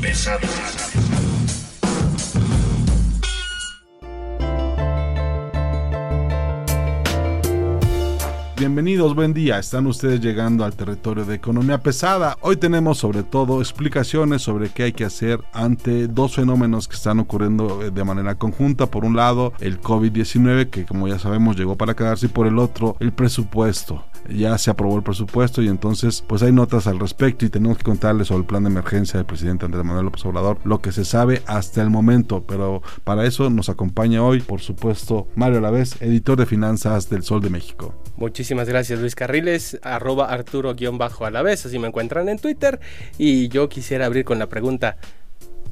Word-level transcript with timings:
Pesada. 0.00 1.01
Bienvenidos, 8.62 9.16
buen 9.16 9.34
día. 9.34 9.58
Están 9.58 9.88
ustedes 9.88 10.20
llegando 10.20 10.64
al 10.64 10.76
territorio 10.76 11.24
de 11.24 11.34
economía 11.34 11.78
pesada. 11.78 12.38
Hoy 12.42 12.58
tenemos 12.58 12.98
sobre 12.98 13.24
todo 13.24 13.60
explicaciones 13.60 14.42
sobre 14.42 14.68
qué 14.68 14.84
hay 14.84 14.92
que 14.92 15.04
hacer 15.04 15.40
ante 15.52 16.06
dos 16.06 16.36
fenómenos 16.36 16.86
que 16.86 16.94
están 16.94 17.18
ocurriendo 17.18 17.82
eh, 17.82 17.90
de 17.90 18.04
manera 18.04 18.36
conjunta. 18.36 18.86
Por 18.86 19.04
un 19.04 19.16
lado, 19.16 19.52
el 19.58 19.80
COVID-19, 19.80 20.70
que 20.70 20.86
como 20.86 21.08
ya 21.08 21.18
sabemos 21.18 21.56
llegó 21.56 21.76
para 21.76 21.96
quedarse, 21.96 22.26
y 22.26 22.28
por 22.28 22.46
el 22.46 22.60
otro, 22.60 22.96
el 23.00 23.12
presupuesto. 23.12 24.04
Ya 24.28 24.56
se 24.58 24.70
aprobó 24.70 24.96
el 24.96 25.02
presupuesto 25.02 25.60
y 25.62 25.66
entonces 25.66 26.22
pues 26.24 26.44
hay 26.44 26.52
notas 26.52 26.86
al 26.86 27.00
respecto 27.00 27.44
y 27.44 27.50
tenemos 27.50 27.78
que 27.78 27.82
contarles 27.82 28.28
sobre 28.28 28.42
el 28.42 28.46
plan 28.46 28.62
de 28.62 28.70
emergencia 28.70 29.18
del 29.18 29.26
presidente 29.26 29.64
Andrés 29.64 29.84
Manuel 29.84 30.04
López 30.04 30.24
Obrador, 30.24 30.60
lo 30.62 30.80
que 30.80 30.92
se 30.92 31.04
sabe 31.04 31.42
hasta 31.46 31.82
el 31.82 31.90
momento. 31.90 32.44
Pero 32.46 32.82
para 33.02 33.26
eso 33.26 33.50
nos 33.50 33.68
acompaña 33.68 34.22
hoy, 34.22 34.40
por 34.40 34.60
supuesto, 34.60 35.26
Mario 35.34 35.58
Alavés, 35.58 36.00
editor 36.00 36.38
de 36.38 36.46
finanzas 36.46 37.10
del 37.10 37.24
Sol 37.24 37.40
de 37.40 37.50
México. 37.50 37.92
Muchísimas 38.16 38.51
gracias 38.54 39.00
Luis 39.00 39.14
Carriles, 39.14 39.78
arroba 39.82 40.26
Arturo-Alavés, 40.26 41.66
así 41.66 41.78
me 41.78 41.88
encuentran 41.88 42.28
en 42.28 42.38
Twitter. 42.38 42.80
Y 43.18 43.48
yo 43.48 43.68
quisiera 43.68 44.06
abrir 44.06 44.24
con 44.24 44.38
la 44.38 44.48
pregunta, 44.48 44.96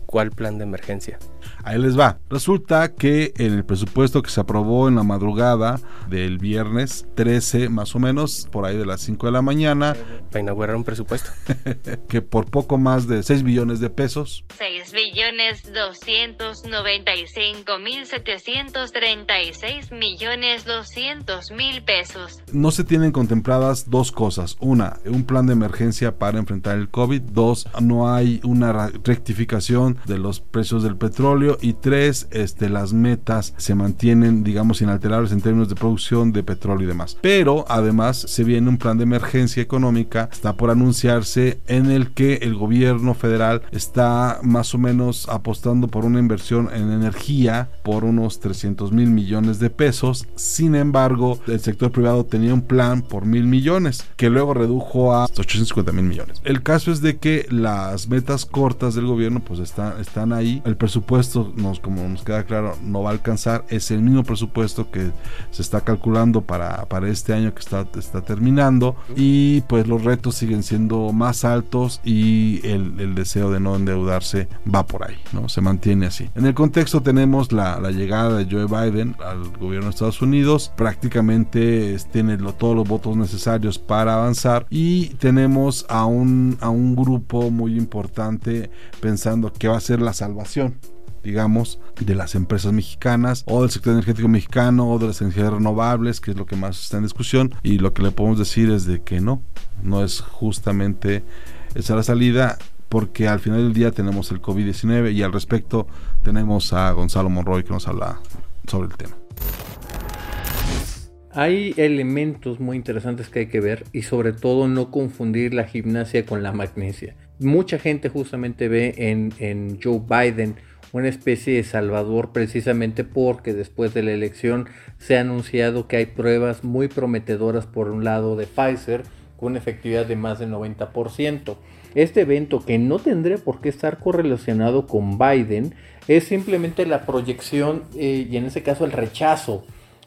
¿cuál 0.07 0.31
plan 0.31 0.59
de 0.59 0.65
emergencia? 0.65 1.19
Ahí 1.65 1.79
les 1.79 1.99
va. 1.99 2.19
Resulta 2.29 2.95
que 2.95 3.33
en 3.37 3.55
el 3.55 3.65
presupuesto 3.65 4.23
que 4.23 4.31
se 4.31 4.41
aprobó 4.41 4.89
en 4.89 4.97
la 4.97 5.03
madrugada 5.03 5.81
del 6.09 6.39
viernes 6.39 7.07
13 7.15 7.69
más 7.69 7.95
o 7.95 7.99
menos, 7.99 8.49
por 8.51 8.65
ahí 8.65 8.77
de 8.77 8.87
las 8.87 9.01
5 9.03 9.27
de 9.27 9.33
la 9.33 9.43
mañana, 9.43 9.97
Para 10.31 10.41
inaugurar 10.41 10.77
un 10.77 10.85
presupuesto. 10.85 11.31
que 12.09 12.23
por 12.23 12.47
poco 12.51 12.79
más 12.79 13.07
de 13.07 13.23
6 13.23 13.43
billones 13.43 13.81
de 13.81 13.91
pesos, 13.91 14.45
6 14.59 14.93
billones 14.93 15.73
295 15.73 17.79
mil 17.79 18.07
736 18.07 19.93
millones 19.93 20.65
200 20.65 21.51
mil 21.53 21.83
pesos. 21.83 22.41
no 22.53 22.71
se 22.71 22.85
tienen 22.85 23.13
contempladas 23.13 23.91
dos 23.91 24.13
cosas. 24.13 24.57
Una, 24.61 24.99
un 25.05 25.25
plan 25.25 25.47
de 25.47 25.53
emergencia 25.53 26.19
para 26.19 26.39
enfrentar 26.39 26.79
el 26.79 26.89
COVID. 26.89 27.23
Dos, 27.23 27.67
no 27.81 28.13
hay 28.13 28.41
una 28.45 28.89
rectificación 29.05 29.99
de 30.07 30.19
los 30.19 30.41
precios 30.41 30.83
del 30.83 30.97
petróleo. 30.97 31.50
Y 31.61 31.75
tres, 31.75 32.29
este, 32.31 32.69
las 32.69 32.93
metas 32.93 33.55
se 33.57 33.75
mantienen, 33.75 34.45
digamos, 34.45 34.83
inalterables 34.83 35.33
en 35.33 35.41
términos 35.41 35.69
de 35.69 35.75
producción 35.75 36.33
de 36.33 36.43
petróleo 36.43 36.85
y 36.85 36.89
demás. 36.89 37.17
Pero 37.21 37.65
además 37.69 38.17
se 38.19 38.45
viene 38.45 38.69
un 38.69 38.79
plan 38.79 38.99
de 38.99 39.05
emergencia 39.05 39.63
económica, 39.63 40.29
está 40.33 40.55
por 40.55 40.71
anunciarse, 40.71 41.61
en 41.67 41.91
el 41.91 42.13
que 42.13 42.35
el 42.37 42.55
gobierno 42.55 43.15
federal 43.15 43.63
está 43.73 44.41
más 44.43 44.75
o 44.75 44.79
menos 44.79 45.29
apostando 45.29 45.89
por 45.89 46.05
una 46.05 46.19
inversión 46.19 46.69
en 46.73 46.91
energía 46.91 47.71
por 47.83 48.05
unos 48.05 48.41
300 48.41 48.93
mil 48.93 49.11
millones 49.11 49.59
de 49.59 49.71
pesos. 49.71 50.27
Sin 50.35 50.75
embargo, 50.75 51.39
el 51.47 51.61
sector 51.61 51.91
privado 51.91 52.25
tenía 52.25 52.55
un 52.55 52.63
plan 52.63 53.03
por 53.03 53.27
mil 53.27 53.45
millones, 53.45 54.05
que 54.17 54.31
luego 54.31 54.55
redujo 54.55 55.15
a 55.15 55.25
850 55.25 55.93
mil 55.93 56.05
millones. 56.05 56.41
El 56.45 56.63
caso 56.63 56.93
es 56.93 57.01
de 57.01 57.19
que 57.19 57.47
las 57.51 58.09
metas 58.09 58.47
cortas 58.47 58.95
del 58.95 59.07
gobierno 59.07 59.41
pues 59.41 59.61
están, 59.61 60.01
están 60.01 60.33
ahí. 60.33 60.63
El 60.65 60.77
presupuesto, 60.77 61.40
nos, 61.57 61.81
como 61.81 62.07
nos 62.09 62.23
queda 62.23 62.45
claro, 62.45 62.77
no 62.83 63.03
va 63.03 63.11
a 63.11 63.13
alcanzar. 63.13 63.65
Es 63.69 63.91
el 63.91 64.03
mismo 64.03 64.23
presupuesto 64.25 64.91
que 64.91 65.11
se 65.51 65.63
está 65.63 65.81
calculando 65.83 66.41
para, 66.43 66.87
para 66.87 67.09
este 67.09 67.33
año 67.33 67.53
que 67.55 67.61
está, 67.61 67.87
está 67.99 68.23
terminando. 68.23 68.97
Y 69.17 69.63
pues 69.63 69.87
los 69.87 70.05
retos 70.05 70.35
siguen 70.37 70.63
siendo 70.63 71.13
más 71.13 71.45
altos 71.45 72.01
y 72.05 72.61
el, 72.67 72.99
el 73.01 73.15
deseo 73.15 73.51
de 73.51 73.61
no 73.61 73.77
endeudarse 73.77 74.49
va 74.73 74.87
por 74.87 75.05
ahí, 75.09 75.17
¿no? 75.33 75.49
Se 75.49 75.61
mantiene 75.61 76.07
así. 76.07 76.29
En 76.35 76.47
el 76.47 76.55
contexto 76.55 77.01
tenemos 77.03 77.53
la, 77.53 77.79
la 77.81 77.91
llegada 77.91 78.37
de 78.39 78.47
Joe 78.51 78.67
Biden 78.67 79.17
al 79.25 79.49
gobierno 79.59 79.87
de 79.87 79.91
Estados 79.91 80.23
Unidos. 80.23 80.73
Prácticamente 80.77 81.97
tiene 82.13 82.37
lo- 82.37 82.55
todos 82.55 82.77
los 82.77 82.87
votos 82.89 83.17
necesarios 83.17 83.79
para 83.79 84.15
avanzar. 84.15 84.67
Y 84.71 85.07
tenemos 85.19 85.87
a 85.89 86.05
un, 86.07 86.57
a 86.61 86.71
un 86.71 86.95
grupo 86.95 87.51
muy 87.51 87.77
importante 87.77 88.71
pensando 89.01 89.53
que 89.53 89.69
va 89.69 89.77
a 89.77 89.81
ser 89.81 90.01
la 90.01 90.13
salvación 90.13 90.77
digamos, 91.23 91.81
de 92.01 92.15
las 92.15 92.35
empresas 92.35 92.73
mexicanas 92.73 93.45
o 93.47 93.63
del 93.63 93.71
sector 93.71 93.93
energético 93.93 94.29
mexicano 94.29 94.91
o 94.91 94.99
de 94.99 95.09
las 95.09 95.21
energías 95.21 95.53
renovables, 95.53 96.21
que 96.21 96.33
es 96.33 96.37
lo 96.37 96.47
que 96.47 96.57
más 96.57 96.81
está 96.81 96.97
en 96.97 97.05
discusión. 97.05 97.55
Y 97.63 97.79
lo 97.79 97.93
que 97.93 98.03
le 98.03 98.11
podemos 98.11 98.39
decir 98.39 98.71
es 98.71 98.87
de 98.87 99.03
que 99.03 99.21
no, 99.21 99.43
no 99.83 100.05
es 100.05 100.21
justamente 100.21 101.23
esa 101.75 101.95
la 101.95 102.03
salida, 102.03 102.59
porque 102.89 103.29
al 103.29 103.41
final 103.41 103.63
del 103.63 103.73
día 103.73 103.93
tenemos 103.93 104.31
el 104.33 104.43
COVID-19 104.43 105.13
y 105.13 105.23
al 105.23 105.33
respecto 105.33 105.87
tenemos 106.23 106.73
a 106.73 106.91
Gonzalo 106.93 107.31
Monroy 107.31 107.63
que 107.63 107.71
nos 107.71 107.87
habla 107.87 108.21
sobre 108.67 108.89
el 108.89 108.97
tema. 108.97 109.17
Hay 111.33 111.75
elementos 111.77 112.59
muy 112.59 112.77
interesantes 112.77 113.29
que 113.29 113.41
hay 113.41 113.47
que 113.47 113.61
ver 113.61 113.85
y 113.93 114.03
sobre 114.03 114.33
todo 114.33 114.67
no 114.67 114.91
confundir 114.91 115.55
la 115.55 115.65
gimnasia 115.65 116.27
con 116.27 116.43
la 116.43 116.53
magnesia. 116.53 117.15
Mucha 117.39 117.79
gente 117.79 118.09
justamente 118.09 118.69
ve 118.69 118.95
en, 118.97 119.33
en 119.39 119.79
Joe 119.81 120.01
Biden 120.01 120.57
una 120.93 121.09
especie 121.09 121.55
de 121.55 121.65
salvador 121.65 122.31
precisamente 122.33 123.05
porque 123.05 123.55
después 123.55 123.95
de 123.95 124.03
la 124.03 124.13
elección 124.13 124.69
se 124.99 125.17
ha 125.17 125.21
anunciado 125.21 125.87
que 125.87 125.97
hay 125.97 126.07
pruebas 126.07 126.65
muy 126.65 126.89
prometedoras 126.89 127.67
por 127.67 127.89
un 127.91 128.05
lado 128.05 128.37
de 128.37 128.47
Pfizer 128.47 129.03
con 129.37 129.57
efectividad 129.57 130.07
de 130.07 130.17
más 130.17 130.39
del 130.39 130.51
90%. 130.51 131.57
Este 131.95 132.21
evento 132.21 132.65
que 132.65 132.79
no 132.79 132.99
tendría 132.99 133.39
por 133.39 133.61
qué 133.61 133.69
estar 133.69 133.99
correlacionado 133.99 134.87
con 134.87 135.19
Biden 135.19 135.75
es 136.09 136.25
simplemente 136.25 136.87
la 136.87 137.07
proyección 137.07 137.85
eh, 137.97 138.27
y 138.31 138.37
en 138.37 138.47
ese 138.47 138.63
caso 138.63 138.85
el 138.85 138.93
rechazo 138.93 139.65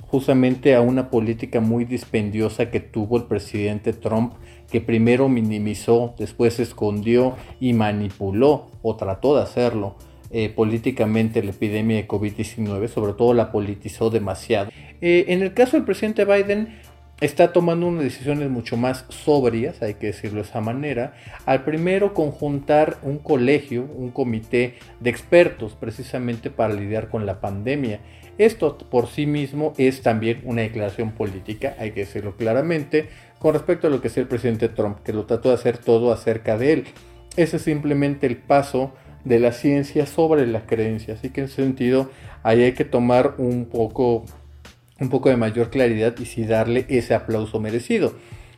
justamente 0.08 0.76
a 0.76 0.82
una 0.82 1.10
política 1.10 1.60
muy 1.60 1.86
dispendiosa 1.86 2.70
que 2.70 2.80
tuvo 2.80 3.18
el 3.18 3.24
presidente 3.24 3.94
Trump, 3.94 4.34
que 4.70 4.80
primero 4.80 5.28
minimizó, 5.28 6.14
después 6.20 6.60
escondió 6.60 7.36
y 7.60 7.74
manipuló 7.74 8.68
o 8.84 8.96
trató 8.96 9.36
de 9.36 9.42
hacerlo 9.42 9.96
eh, 10.36 10.50
políticamente 10.50 11.44
la 11.44 11.52
epidemia 11.52 11.98
de 11.98 12.08
COVID-19, 12.08 12.88
sobre 12.88 13.14
todo 13.14 13.36
la 13.36 13.52
politizó 13.52 14.10
demasiado. 14.10 14.72
Eh, 15.00 15.26
en 15.28 15.44
el 15.44 15.54
caso 15.54 15.78
del 15.78 15.86
presidente 15.86 16.26
Biden, 16.26 16.80
está 17.22 17.54
tomando 17.54 17.86
unas 17.86 18.04
decisiones 18.04 18.50
mucho 18.50 18.76
más 18.76 19.06
sobrias, 19.10 19.84
hay 19.84 19.94
que 19.94 20.08
decirlo 20.08 20.42
de 20.42 20.50
esa 20.50 20.60
manera, 20.60 21.14
al 21.46 21.64
primero 21.64 22.16
conjuntar 22.16 22.98
un 23.04 23.20
colegio, 23.20 23.88
un 23.96 24.10
comité 24.10 24.74
de 25.00 25.12
expertos 25.12 25.78
precisamente 25.80 26.50
para 26.50 26.74
lidiar 26.74 27.10
con 27.10 27.28
la 27.28 27.40
pandemia. 27.40 28.00
Esto 28.40 28.78
por 28.78 29.08
sí 29.08 29.28
mismo 29.28 29.74
es 29.78 30.02
también 30.02 30.42
una 30.46 30.64
declaración 30.64 31.12
política, 31.12 31.76
hay 31.78 31.92
que 31.92 32.02
decirlo 32.02 32.36
claramente, 32.36 33.08
con 33.38 33.54
respecto 33.54 33.86
a 33.86 33.90
lo 33.92 34.02
que 34.02 34.08
es 34.08 34.18
el 34.18 34.26
presidente 34.26 34.68
Trump, 34.68 34.98
que 35.04 35.14
lo 35.14 35.26
trató 35.26 35.50
de 35.50 35.56
hacer 35.56 35.78
todo 35.78 36.12
acerca 36.12 36.58
de 36.58 36.74
él. 36.74 36.84
Ese 37.36 37.58
es 37.58 37.62
simplemente 37.62 38.26
el 38.26 38.38
paso 38.38 38.94
de 39.26 39.40
la 39.40 39.52
ciencia 39.52 40.06
sobre 40.06 40.46
la 40.48 40.66
creencia, 40.66 41.14
así 41.14 41.30
que 41.30 41.42
en 41.42 41.46
ese 41.46 41.64
sentido 41.64 42.10
ahí 42.44 42.64
hay 42.64 42.74
que 42.74 42.86
tomar 42.86 43.36
un 43.38 43.66
poco 43.66 44.26
un 45.00 45.10
poco 45.10 45.30
de 45.30 45.38
mayor 45.38 45.70
claridad 45.70 46.16
y 46.20 46.26
sí 46.26 46.46
darle 46.46 46.86
ese 46.88 47.14
aplauso 47.14 47.60
merecido. 47.60 48.14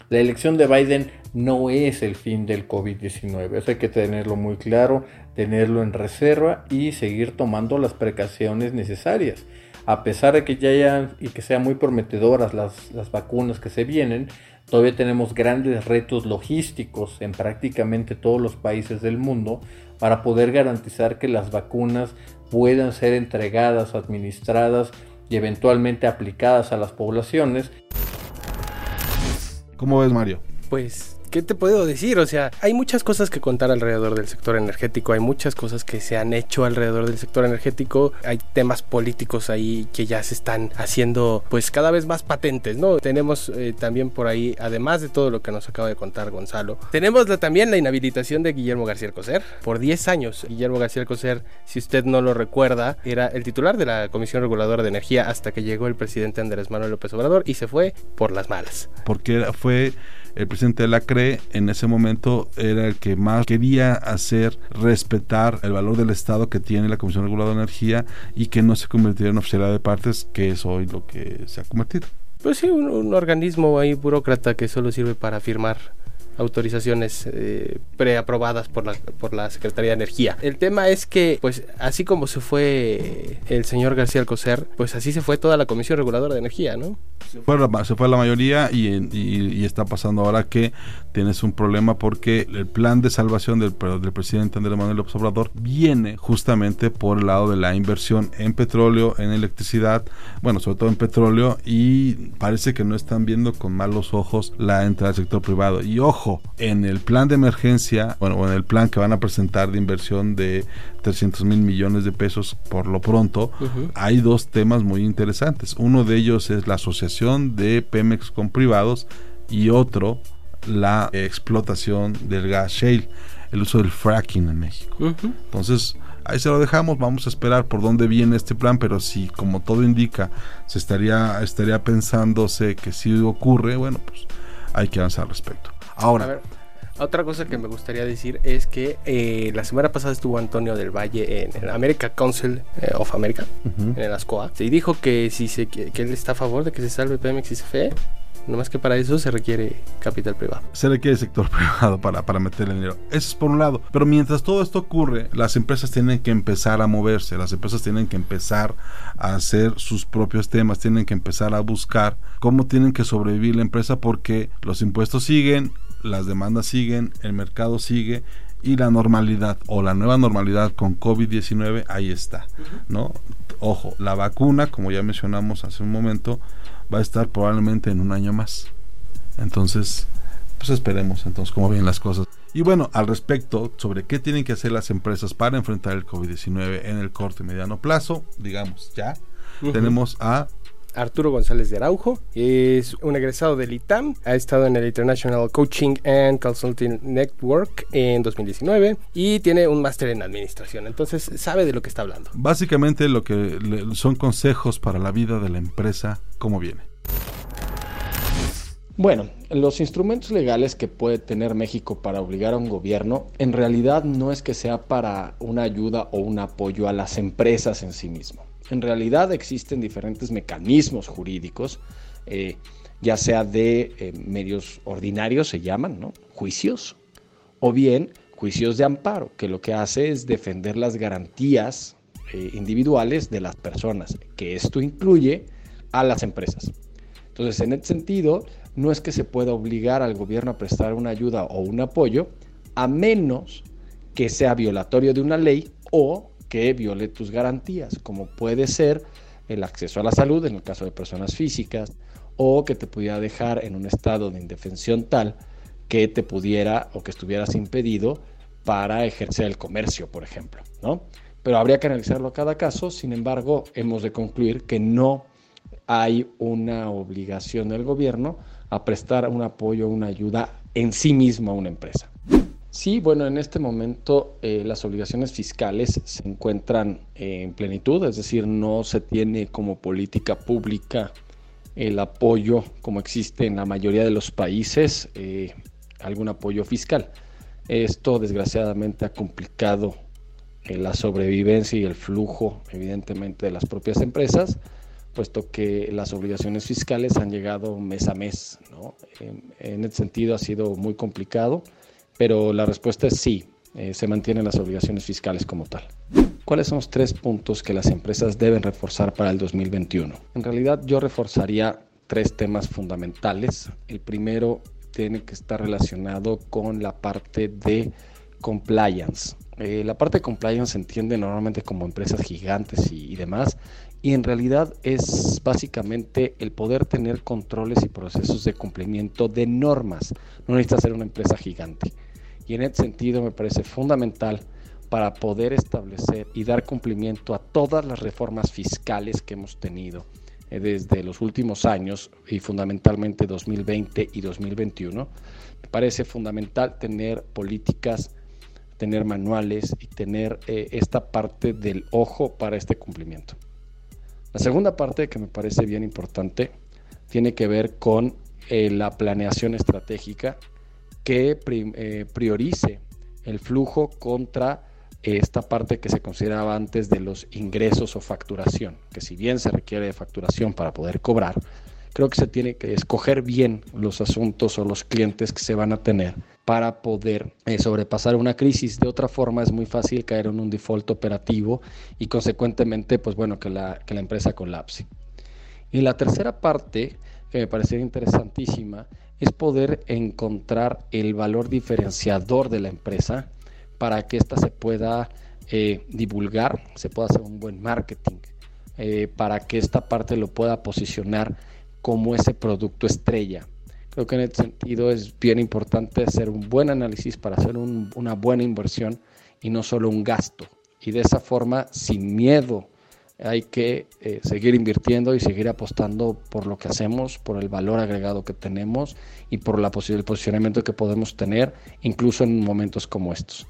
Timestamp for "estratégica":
359.55-360.37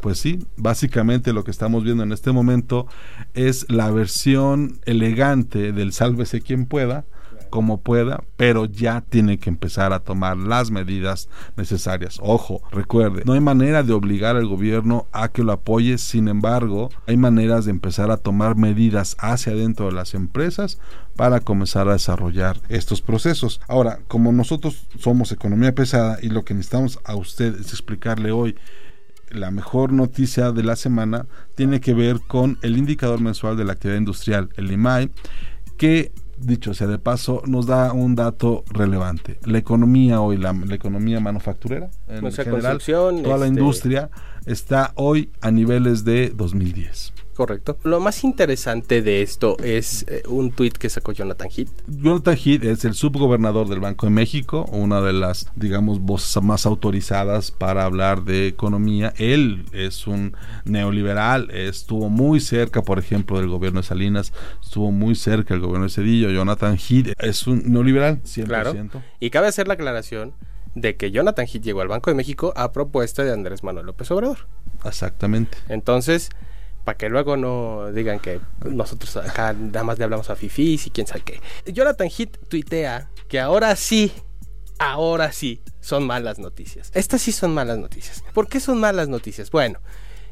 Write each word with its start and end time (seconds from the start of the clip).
Pues 0.00 0.18
sí, 0.18 0.38
básicamente 0.56 1.32
lo 1.32 1.44
que 1.44 1.50
estamos 1.50 1.82
viendo 1.82 2.02
en 2.02 2.12
este 2.12 2.30
momento 2.30 2.86
es 3.32 3.64
la 3.70 3.90
versión 3.90 4.80
elegante 4.84 5.72
del 5.72 5.92
sálvese 5.92 6.42
quien 6.42 6.66
pueda, 6.66 7.06
como 7.54 7.78
pueda, 7.78 8.24
pero 8.36 8.64
ya 8.64 9.00
tiene 9.00 9.38
que 9.38 9.48
empezar 9.48 9.92
a 9.92 10.00
tomar 10.00 10.36
las 10.36 10.72
medidas 10.72 11.28
necesarias. 11.56 12.18
Ojo, 12.20 12.60
recuerde, 12.72 13.22
no 13.26 13.34
hay 13.34 13.40
manera 13.40 13.84
de 13.84 13.92
obligar 13.92 14.34
al 14.34 14.48
gobierno 14.48 15.06
a 15.12 15.28
que 15.28 15.44
lo 15.44 15.52
apoye, 15.52 15.98
sin 15.98 16.26
embargo, 16.26 16.90
hay 17.06 17.16
maneras 17.16 17.64
de 17.64 17.70
empezar 17.70 18.10
a 18.10 18.16
tomar 18.16 18.56
medidas 18.56 19.14
hacia 19.20 19.52
adentro 19.52 19.86
de 19.86 19.92
las 19.92 20.14
empresas 20.14 20.80
para 21.14 21.38
comenzar 21.38 21.88
a 21.88 21.92
desarrollar 21.92 22.60
estos 22.68 23.00
procesos. 23.00 23.60
Ahora, 23.68 24.00
como 24.08 24.32
nosotros 24.32 24.88
somos 24.98 25.30
economía 25.30 25.76
pesada 25.76 26.18
y 26.20 26.30
lo 26.30 26.44
que 26.44 26.54
necesitamos 26.54 26.98
a 27.04 27.14
usted 27.14 27.54
es 27.60 27.68
explicarle 27.68 28.32
hoy 28.32 28.56
la 29.30 29.52
mejor 29.52 29.92
noticia 29.92 30.50
de 30.50 30.64
la 30.64 30.74
semana 30.74 31.26
tiene 31.54 31.80
que 31.80 31.94
ver 31.94 32.18
con 32.26 32.58
el 32.62 32.76
indicador 32.76 33.20
mensual 33.20 33.56
de 33.56 33.64
la 33.64 33.74
actividad 33.74 33.98
industrial, 33.98 34.50
el 34.56 34.72
IMAI, 34.72 35.12
que 35.76 36.10
dicho 36.38 36.74
sea 36.74 36.86
de 36.86 36.98
paso, 36.98 37.42
nos 37.46 37.66
da 37.66 37.92
un 37.92 38.14
dato 38.14 38.64
relevante. 38.70 39.38
La 39.44 39.58
economía 39.58 40.20
hoy, 40.20 40.36
la, 40.36 40.54
economía 40.70 41.20
manufacturera, 41.20 41.90
en 42.08 42.30
general, 42.32 42.78
toda 42.78 43.22
la 43.22 43.34
este 43.34 43.48
industria 43.48 44.10
está 44.46 44.92
hoy 44.96 45.30
a 45.40 45.50
niveles 45.50 46.04
de 46.04 46.30
2010. 46.30 47.12
Correcto. 47.34 47.76
Lo 47.82 47.98
más 47.98 48.22
interesante 48.22 49.02
de 49.02 49.22
esto 49.22 49.56
es 49.58 50.04
eh, 50.08 50.22
un 50.28 50.52
tuit 50.52 50.76
que 50.76 50.88
sacó 50.88 51.12
Jonathan 51.12 51.48
Heath. 51.50 51.68
Jonathan 51.88 52.36
Heath 52.36 52.64
es 52.64 52.84
el 52.84 52.94
subgobernador 52.94 53.68
del 53.68 53.80
Banco 53.80 54.06
de 54.06 54.10
México, 54.10 54.66
una 54.70 55.00
de 55.00 55.12
las, 55.12 55.50
digamos, 55.56 56.00
voces 56.00 56.40
más 56.42 56.64
autorizadas 56.64 57.50
para 57.50 57.84
hablar 57.84 58.22
de 58.22 58.46
economía. 58.46 59.12
Él 59.16 59.66
es 59.72 60.06
un 60.06 60.36
neoliberal, 60.64 61.50
estuvo 61.50 62.08
muy 62.08 62.38
cerca, 62.38 62.82
por 62.82 63.00
ejemplo, 63.00 63.38
del 63.38 63.48
gobierno 63.48 63.80
de 63.80 63.86
Salinas, 63.86 64.32
estuvo 64.62 64.92
muy 64.92 65.16
cerca 65.16 65.54
del 65.54 65.62
gobierno 65.62 65.86
de 65.86 65.90
Cedillo. 65.90 66.30
Jonathan 66.30 66.76
Heath 66.76 67.14
es 67.18 67.46
un 67.48 67.64
neoliberal, 67.72 68.22
100%. 68.22 68.44
Claro. 68.46 68.74
Y 69.18 69.30
cabe 69.30 69.48
hacer 69.48 69.66
la 69.66 69.74
aclaración 69.74 70.34
de 70.76 70.96
que 70.96 71.10
Jonathan 71.10 71.46
Heath 71.46 71.62
llegó 71.62 71.80
al 71.80 71.88
Banco 71.88 72.10
de 72.10 72.16
México 72.16 72.52
a 72.56 72.72
propuesta 72.72 73.24
de 73.24 73.32
Andrés 73.32 73.64
Manuel 73.64 73.86
López 73.86 74.10
Obrador. 74.10 74.46
Exactamente. 74.84 75.56
Entonces, 75.68 76.30
para 76.84 76.98
que 76.98 77.08
luego 77.08 77.36
no 77.36 77.90
digan 77.92 78.20
que 78.20 78.40
nosotros 78.64 79.16
acá 79.16 79.54
nada 79.54 79.84
más 79.84 79.98
le 79.98 80.04
hablamos 80.04 80.30
a 80.30 80.36
fifís 80.36 80.86
y 80.86 80.90
quién 80.90 81.06
sabe 81.06 81.22
qué. 81.22 81.40
Jonathan 81.72 82.08
Heath 82.08 82.36
tuitea 82.48 83.10
que 83.28 83.40
ahora 83.40 83.74
sí, 83.76 84.12
ahora 84.78 85.32
sí, 85.32 85.62
son 85.80 86.06
malas 86.06 86.38
noticias. 86.38 86.90
Estas 86.94 87.22
sí 87.22 87.32
son 87.32 87.54
malas 87.54 87.78
noticias. 87.78 88.22
¿Por 88.32 88.48
qué 88.48 88.60
son 88.60 88.78
malas 88.80 89.08
noticias? 89.08 89.50
Bueno, 89.50 89.80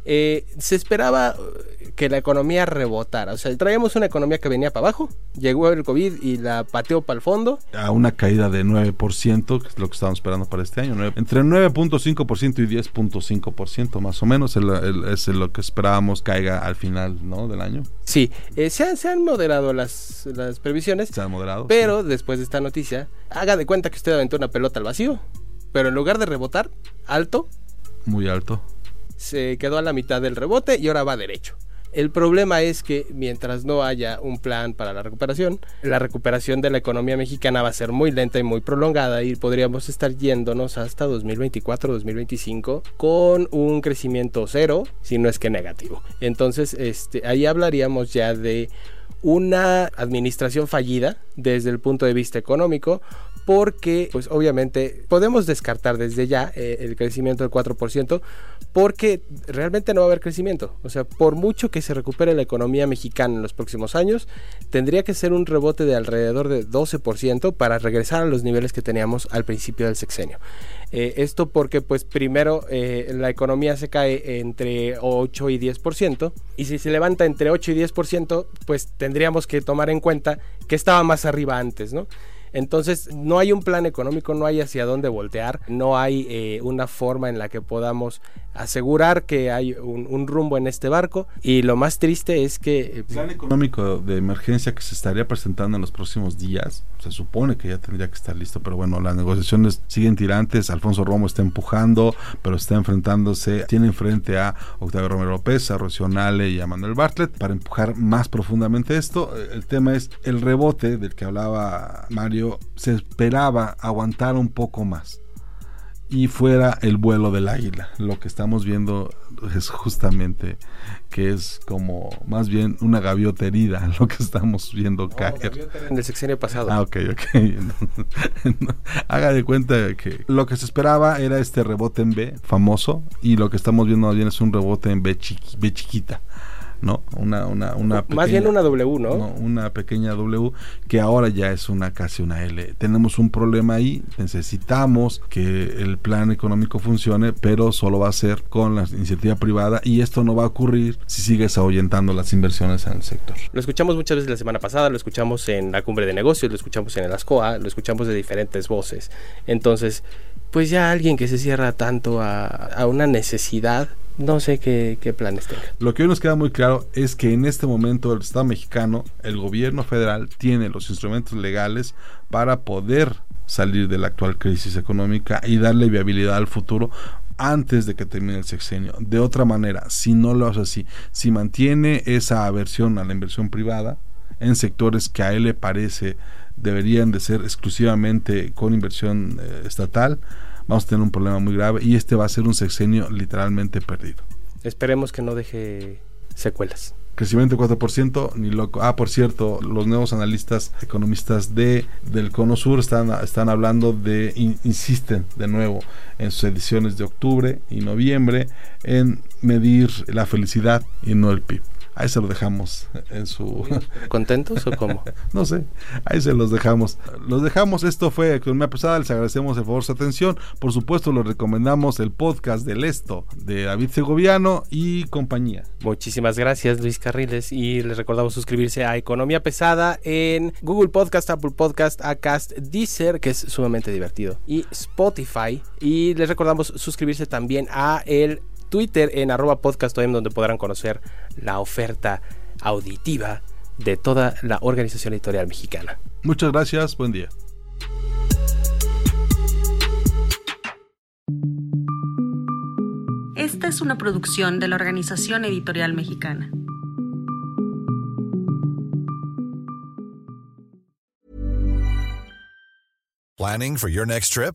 eh, 0.05 0.45
se 0.59 0.75
esperaba 0.75 1.37
eh, 1.39 1.93
que 1.95 2.09
la 2.09 2.17
economía 2.17 2.67
rebotara. 2.67 3.33
O 3.33 3.39
sea, 3.39 3.57
traíamos 3.57 3.95
una 3.97 4.07
economía 4.07 4.39
que 4.39 4.49
venía 4.49 4.73
para 4.73 4.89
abajo, 4.89 5.09
llegó 5.39 5.71
el 5.71 5.85
COVID 5.85 6.23
y 6.23 6.39
la 6.39 6.65
pateó 6.65 7.03
para 7.03 7.17
el 7.17 7.23
fondo. 7.23 7.59
A 7.73 7.91
una 7.91 8.13
caída 8.13 8.49
de 8.49 8.65
9%, 8.65 9.63
que 9.63 9.69
es 9.69 9.79
lo 9.79 9.89
que 9.89 9.95
estábamos 9.95 10.19
esperando 10.19 10.47
para 10.47 10.63
este 10.63 10.81
año. 10.81 11.13
entre 11.17 11.43
9.5% 11.43 12.59
y 12.59 12.77
10.5% 12.77 14.01
más 14.01 14.23
o 14.23 14.27
menos 14.27 14.57
es 14.57 15.29
lo 15.29 15.53
que 15.53 15.61
esperábamos 15.61 16.23
caiga 16.23 16.59
al 16.59 16.75
final 16.75 17.19
¿no? 17.29 17.49
del 17.49 17.61
año. 17.61 17.83
Sí, 18.05 18.31
eh, 18.57 18.71
se, 18.71 18.85
han, 18.85 18.97
se, 18.97 19.09
han, 19.09 19.25
moderado 19.25 19.73
las, 19.73 20.27
las, 20.27 20.59
previsiones. 20.59 21.11
Se 21.11 21.21
han 21.21 21.31
moderado. 21.31 21.67
Pero 21.69 22.03
después 22.03 22.39
de 22.39 22.45
esta 22.45 22.61
noticia, 22.61 23.09
haga 23.31 23.57
de 23.57 23.67
cuenta 23.67 23.91
que 23.91 23.97
usted 23.97 24.13
aventó 24.13 24.37
una 24.37 24.49
pelota 24.49 24.81
al 24.81 24.85
vacío, 24.85 25.21
pero 25.73 25.89
en 25.89 25.95
lugar 25.95 26.19
de 26.19 26.27
rebotar 26.27 26.71
alto, 27.07 27.49
muy 28.05 28.29
alto 28.29 28.61
se 29.23 29.57
quedó 29.59 29.79
a 29.79 29.83
la 29.83 29.93
mitad 29.93 30.21
del 30.21 30.37
rebote 30.37 30.79
y 30.79 30.89
ahora 30.89 31.05
va 31.05 31.17
derecho. 31.17 31.57
El 31.93 32.11
problema 32.11 32.63
es 32.63 32.83
que 32.83 33.07
mientras 33.13 33.67
no 33.67 33.83
haya 33.83 34.19
un 34.21 34.39
plan 34.39 34.73
para 34.73 34.95
la 34.95 35.03
recuperación, 35.03 35.61
la 35.83 35.99
recuperación 35.99 36.63
de 36.63 36.71
la 36.71 36.79
economía 36.79 37.19
mexicana 37.19 37.61
va 37.61 37.69
a 37.69 37.73
ser 37.75 37.93
muy 37.93 38.11
lenta 38.11 38.39
y 38.39 38.43
muy 38.43 38.63
prolongada 38.63 39.23
y 39.23 39.37
podríamos 39.37 39.91
estar 39.91 40.17
yéndonos 40.17 40.79
hasta 40.79 41.07
2024-2025 41.07 42.83
con 42.97 43.47
un 43.51 43.83
crecimiento 43.83 44.47
cero, 44.47 44.85
si 45.03 45.19
no 45.19 45.29
es 45.29 45.39
que 45.39 45.51
negativo. 45.51 46.03
Entonces, 46.21 46.73
este, 46.73 47.27
ahí 47.27 47.45
hablaríamos 47.45 48.11
ya 48.15 48.35
de 48.35 48.71
una 49.21 49.85
administración 49.97 50.67
fallida 50.67 51.19
desde 51.37 51.69
el 51.69 51.79
punto 51.79 52.07
de 52.07 52.15
vista 52.15 52.39
económico 52.39 53.03
porque 53.45 54.09
pues 54.13 54.29
obviamente 54.31 55.05
podemos 55.09 55.47
descartar 55.47 55.99
desde 55.99 56.27
ya 56.27 56.53
eh, 56.55 56.79
el 56.81 56.97
crecimiento 56.97 57.43
del 57.43 57.51
4% 57.51 58.21
porque 58.73 59.21
realmente 59.47 59.93
no 59.93 60.01
va 60.01 60.07
a 60.07 60.09
haber 60.09 60.21
crecimiento. 60.21 60.77
O 60.83 60.89
sea, 60.89 61.05
por 61.05 61.35
mucho 61.35 61.71
que 61.71 61.83
se 61.83 61.93
recupere 61.93 62.35
la 62.35 62.43
economía 62.43 62.87
mexicana 62.87 63.35
en 63.35 63.43
los 63.43 63.53
próximos 63.53 63.95
años, 63.95 64.29
tendría 64.71 65.03
que 65.03 65.13
ser 65.13 65.33
un 65.33 65.45
rebote 65.45 65.85
de 65.85 65.95
alrededor 65.95 66.49
de 66.49 66.67
12% 66.67 67.55
para 67.55 67.79
regresar 67.79 68.23
a 68.23 68.27
los 68.27 68.45
niveles 68.45 68.73
que 68.73 68.81
teníamos 68.81 69.29
al 69.31 69.45
principio 69.45 69.87
del 69.87 69.97
sexenio. 69.97 70.39
Eh, 70.91 71.15
esto 71.19 71.49
porque 71.49 71.81
pues 71.83 72.05
primero 72.05 72.65
eh, 72.71 73.13
la 73.15 73.31
economía 73.31 73.77
se 73.77 73.89
cae 73.89 74.41
entre 74.41 74.97
8 74.99 75.51
y 75.51 75.59
10% 75.59 76.33
y 76.57 76.65
si 76.67 76.79
se 76.79 76.91
levanta 76.91 77.25
entre 77.25 77.51
8 77.51 77.73
y 77.73 77.77
10% 77.77 78.47
pues 78.67 78.89
tendríamos 78.97 79.47
que 79.47 79.61
tomar 79.61 79.91
en 79.91 80.01
cuenta 80.01 80.39
que 80.69 80.77
estaba 80.77 81.03
más 81.03 81.25
arriba 81.25 81.59
antes, 81.59 81.93
¿no? 81.93 82.07
Entonces, 82.53 83.15
no 83.15 83.39
hay 83.39 83.53
un 83.53 83.63
plan 83.63 83.87
económico, 83.87 84.35
no 84.35 84.47
hay 84.47 84.61
hacia 84.61 84.85
dónde 84.85 85.09
voltear, 85.09 85.61
no 85.69 85.99
hay 85.99 86.27
eh, 86.29 86.61
una 86.63 86.87
forma 86.87 87.29
en 87.29 87.39
la 87.39 87.49
que 87.49 87.63
podamos 87.63 88.21
asegurar 88.55 89.25
que 89.25 89.51
hay 89.51 89.73
un, 89.73 90.27
rumbo 90.27 90.57
en 90.57 90.67
este 90.67 90.89
barco 90.89 91.27
y 91.43 91.63
lo 91.63 91.77
más 91.77 91.99
triste 91.99 92.45
es 92.45 92.59
que... 92.59 92.93
El 92.97 93.05
plan 93.05 93.31
económico 93.31 93.99
de 93.99 94.17
emergencia 94.17 94.75
que 94.75 94.83
se 94.83 94.95
estaría 94.95 95.27
presentando 95.27 95.77
en 95.77 95.81
los 95.81 95.91
próximos 95.91 96.39
días, 96.39 96.85
se 96.99 97.11
supone 97.11 97.57
que 97.57 97.69
ya 97.69 97.79
tendría 97.79 98.09
que 98.09 98.15
estar 98.15 98.37
listo, 98.37 98.61
pero 98.61 98.77
bueno, 98.77 99.01
las 99.01 99.17
negociaciones 99.17 99.83
siguen 99.89 100.17
tirantes, 100.17 100.71
Alfonso 100.71 101.05
Romo 101.05 101.27
está 101.27 101.43
empujando, 101.43 102.15
pero 102.43 102.57
está 102.57 102.77
enfrentándose, 102.77 103.65
tiene 103.67 103.93
frente 103.93 104.39
a 104.39 104.55
Octavio 104.79 105.09
Romero 105.09 105.31
López, 105.31 105.71
a 105.71 105.79
Rocío 105.79 106.09
y 106.09 106.61
a 106.61 106.67
Manuel 106.67 106.95
Bartlett 106.95 107.37
para 107.39 107.53
empujar 107.53 107.97
más 107.97 108.29
profundamente 108.29 108.97
esto. 108.97 109.35
El 109.37 109.67
tema 109.67 109.95
es 109.95 110.11
el 110.25 110.41
rebote 110.41 110.99
del 110.99 111.15
que 111.15 111.25
hablaba 111.25 112.07
Mario, 112.11 112.59
se 112.77 112.95
esperaba 112.95 113.77
aguantar 113.81 114.37
un 114.37 114.49
poco 114.49 114.85
más 114.85 115.22
y 116.13 116.29
fuera 116.29 116.79
el 116.83 116.99
vuelo 116.99 117.31
del 117.31 117.49
águila. 117.49 117.89
Lo 117.97 118.21
que 118.21 118.29
estamos 118.29 118.67
viendo 118.67 119.11
es 119.57 119.71
justamente 119.71 120.59
que 121.09 121.31
es 121.31 121.59
como 121.67 122.11
más 122.27 122.51
bien 122.51 122.77
una 122.83 123.01
gaviota 123.01 123.47
herida 123.47 123.91
lo 123.99 124.07
que 124.07 124.23
estamos 124.23 124.73
viendo 124.75 125.09
caer. 125.09 125.71
En 125.91 125.97
el 125.97 126.05
sexenio 126.05 126.39
pasado. 126.39 126.71
Ah, 126.71 126.83
ok, 126.83 126.97
ok. 127.13 127.43
Haga 129.09 129.33
de 129.33 129.43
cuenta 129.43 129.95
que 129.95 130.23
lo 130.29 130.45
que 130.45 130.57
se 130.57 130.67
esperaba 130.67 131.19
era 131.19 131.39
este 131.39 131.65
rebote 131.65 132.03
en 132.03 132.11
B 132.11 132.35
famoso 132.43 133.03
y 133.23 133.37
lo 133.37 133.49
que 133.49 133.57
estamos 133.57 133.87
viendo 133.87 134.07
más 134.07 134.17
bien 134.17 134.29
es 134.29 134.41
un 134.43 134.53
rebote 134.53 134.91
en 134.91 135.03
B, 135.03 135.19
B 135.59 135.73
chiquita. 135.73 136.21
¿No? 136.83 137.05
Una, 137.17 137.47
una, 137.47 137.75
una 137.77 138.05
Más 138.09 138.29
bien 138.29 138.47
una 138.47 138.61
W, 138.61 138.99
¿no? 138.99 139.15
Una 139.39 139.71
pequeña 139.71 140.11
W 140.11 140.53
que 140.89 141.01
ahora 141.01 141.29
ya 141.29 141.53
es 141.53 141.69
una 141.69 141.93
casi 141.93 142.23
una 142.23 142.45
L. 142.45 142.75
Tenemos 142.77 143.19
un 143.19 143.31
problema 143.31 143.75
ahí, 143.75 144.03
necesitamos 144.19 145.23
que 145.31 145.65
el 145.79 145.97
plan 145.97 146.31
económico 146.33 146.79
funcione, 146.81 147.33
pero 147.33 147.73
solo 147.73 148.01
va 148.01 148.09
a 148.09 148.13
ser 148.13 148.43
con 148.43 148.75
la 148.75 148.85
iniciativa 148.93 149.37
privada 149.37 149.81
y 149.85 150.01
esto 150.01 150.25
no 150.25 150.35
va 150.35 150.43
a 150.43 150.47
ocurrir 150.47 150.99
si 151.07 151.23
sigues 151.23 151.57
ahuyentando 151.57 152.13
las 152.13 152.33
inversiones 152.33 152.87
en 152.87 152.95
el 152.95 153.03
sector. 153.03 153.37
Lo 153.53 153.61
escuchamos 153.61 153.95
muchas 153.95 154.17
veces 154.17 154.31
la 154.31 154.37
semana 154.37 154.59
pasada, 154.59 154.91
lo 154.91 154.97
escuchamos 154.97 155.49
en 155.49 155.73
la 155.73 155.83
cumbre 155.83 156.05
de 156.05 156.15
negocios, 156.15 156.51
lo 156.51 156.57
escuchamos 156.57 156.97
en 156.97 157.05
el 157.05 157.13
ASCOA, 157.13 157.59
lo 157.59 157.69
escuchamos 157.69 158.09
de 158.09 158.15
diferentes 158.15 158.67
voces. 158.67 159.11
Entonces, 159.47 160.03
pues 160.51 160.69
ya 160.69 160.91
alguien 160.91 161.17
que 161.17 161.29
se 161.29 161.39
cierra 161.39 161.73
tanto 161.73 162.21
a, 162.21 162.47
a 162.47 162.87
una 162.87 163.07
necesidad 163.07 163.89
no 164.19 164.41
sé 164.41 164.59
qué, 164.59 165.15
planes 165.17 165.47
tenga. 165.47 165.63
Lo 165.79 165.95
que 165.95 166.03
hoy 166.03 166.09
nos 166.09 166.21
queda 166.21 166.35
muy 166.35 166.51
claro 166.51 166.87
es 166.95 167.17
que 167.17 167.33
en 167.33 167.45
este 167.45 167.67
momento 167.67 168.13
el 168.13 168.21
Estado 168.21 168.45
mexicano, 168.45 169.05
el 169.23 169.37
gobierno 169.37 169.83
federal, 169.85 170.29
tiene 170.39 170.69
los 170.69 170.91
instrumentos 170.91 171.35
legales 171.39 171.95
para 172.31 172.61
poder 172.61 173.17
salir 173.47 173.89
de 173.89 173.99
la 173.99 174.09
actual 174.09 174.39
crisis 174.39 174.77
económica 174.77 175.41
y 175.45 175.59
darle 175.59 175.89
viabilidad 175.89 176.37
al 176.37 176.47
futuro 176.47 176.91
antes 177.39 177.87
de 177.87 177.95
que 177.95 178.07
termine 178.07 178.39
el 178.39 178.45
sexenio. 178.45 178.95
De 179.01 179.19
otra 179.19 179.45
manera, 179.45 179.85
si 179.89 180.15
no 180.15 180.35
lo 180.35 180.47
hace 180.47 180.61
así, 180.61 180.87
si 181.11 181.31
mantiene 181.31 182.03
esa 182.07 182.47
aversión 182.47 182.99
a 182.99 183.05
la 183.05 183.13
inversión 183.13 183.51
privada 183.51 183.99
en 184.41 184.57
sectores 184.57 185.09
que 185.09 185.23
a 185.23 185.33
él 185.33 185.45
le 185.45 185.55
parece 185.55 186.17
deberían 186.57 187.11
de 187.11 187.21
ser 187.21 187.43
exclusivamente 187.43 188.53
con 188.53 188.75
inversión 188.75 189.41
eh, 189.41 189.63
estatal, 189.67 190.21
vamos 190.67 190.85
a 190.85 190.89
tener 190.89 191.03
un 191.03 191.11
problema 191.11 191.39
muy 191.39 191.55
grave 191.55 191.83
y 191.83 191.97
este 191.97 192.15
va 192.15 192.25
a 192.25 192.29
ser 192.29 192.45
un 192.45 192.55
sexenio 192.55 193.11
literalmente 193.11 193.81
perdido. 193.81 194.23
Esperemos 194.63 195.13
que 195.13 195.23
no 195.23 195.35
deje 195.35 196.01
secuelas. 196.35 196.95
Crecimiento 197.15 197.57
de 197.57 197.63
4%, 197.63 198.37
ni 198.37 198.51
loco. 198.51 198.83
Ah, 198.83 198.97
por 198.97 199.11
cierto, 199.11 199.61
los 199.61 199.87
nuevos 199.87 200.15
analistas 200.15 200.73
economistas 200.81 201.55
de 201.55 201.85
del 202.11 202.31
Cono 202.31 202.57
Sur 202.57 202.79
están, 202.79 203.11
están 203.23 203.51
hablando 203.51 203.93
de, 203.93 204.33
insisten 204.65 205.27
de 205.37 205.47
nuevo 205.47 205.81
en 206.19 206.31
sus 206.31 206.45
ediciones 206.45 206.97
de 206.97 207.05
octubre 207.05 207.61
y 207.69 207.81
noviembre 207.81 208.49
en 208.83 209.21
medir 209.43 209.91
la 210.07 210.25
felicidad 210.25 210.85
y 211.03 211.15
no 211.15 211.31
el 211.33 211.43
PIB. 211.43 211.61
Ahí 211.95 212.09
se 212.09 212.21
lo 212.21 212.29
dejamos 212.29 212.87
en 213.11 213.27
su... 213.27 213.67
¿Contentos 214.09 214.67
o 214.67 214.73
cómo? 214.73 215.03
no 215.33 215.45
sé, 215.45 215.65
ahí 216.05 216.21
se 216.21 216.33
los 216.33 216.51
dejamos. 216.51 216.99
Los 217.27 217.43
dejamos, 217.43 217.85
esto 217.85 218.11
fue 218.11 218.35
Economía 218.35 218.71
Pesada, 218.71 218.99
les 218.99 219.11
agradecemos 219.11 219.59
el 219.59 219.65
favor 219.65 219.85
su 219.85 219.93
atención. 219.93 220.39
Por 220.59 220.73
supuesto, 220.73 221.13
les 221.13 221.27
recomendamos 221.27 222.01
el 222.01 222.11
podcast 222.11 222.65
del 222.65 222.85
Esto 222.85 223.27
de 223.37 223.65
David 223.65 223.91
Segoviano 223.91 224.65
y 224.71 225.05
compañía. 225.05 225.65
Muchísimas 225.83 226.39
gracias 226.39 226.81
Luis 226.81 226.99
Carriles 226.99 227.53
y 227.53 227.83
les 227.83 227.97
recordamos 227.97 228.35
suscribirse 228.35 228.85
a 228.85 228.97
Economía 228.97 229.43
Pesada 229.43 229.99
en 230.03 230.53
Google 230.63 230.89
Podcast, 230.89 231.29
Apple 231.31 231.51
Podcast, 231.51 232.01
Acast, 232.05 232.53
Deezer, 232.53 233.21
que 233.21 233.31
es 233.31 233.39
sumamente 233.39 233.91
divertido, 233.91 234.39
y 234.47 234.65
Spotify. 234.71 235.63
Y 235.81 236.15
les 236.15 236.29
recordamos 236.29 236.73
suscribirse 236.77 237.27
también 237.27 237.67
a 237.71 238.03
el 238.07 238.43
Twitter 238.73 239.11
en 239.13 239.31
arroba 239.31 239.61
podcastom 239.61 240.13
donde 240.13 240.31
podrán 240.31 240.57
conocer 240.57 241.03
la 241.37 241.61
oferta 241.61 242.23
auditiva 242.63 243.43
de 243.77 243.99
toda 243.99 244.35
la 244.41 244.59
organización 244.63 245.13
editorial 245.13 245.47
mexicana. 245.47 245.99
Muchas 246.23 246.51
gracias, 246.53 246.97
buen 246.97 247.13
día. 247.13 247.29
Esta 253.37 253.69
es 253.69 253.83
una 253.83 253.99
producción 253.99 254.59
de 254.59 254.69
la 254.69 254.77
Organización 254.77 255.45
Editorial 255.45 255.93
Mexicana. 255.93 256.51
Planning 263.37 263.77
for 263.77 263.91
your 263.91 264.07
next 264.07 264.33
trip? 264.33 264.55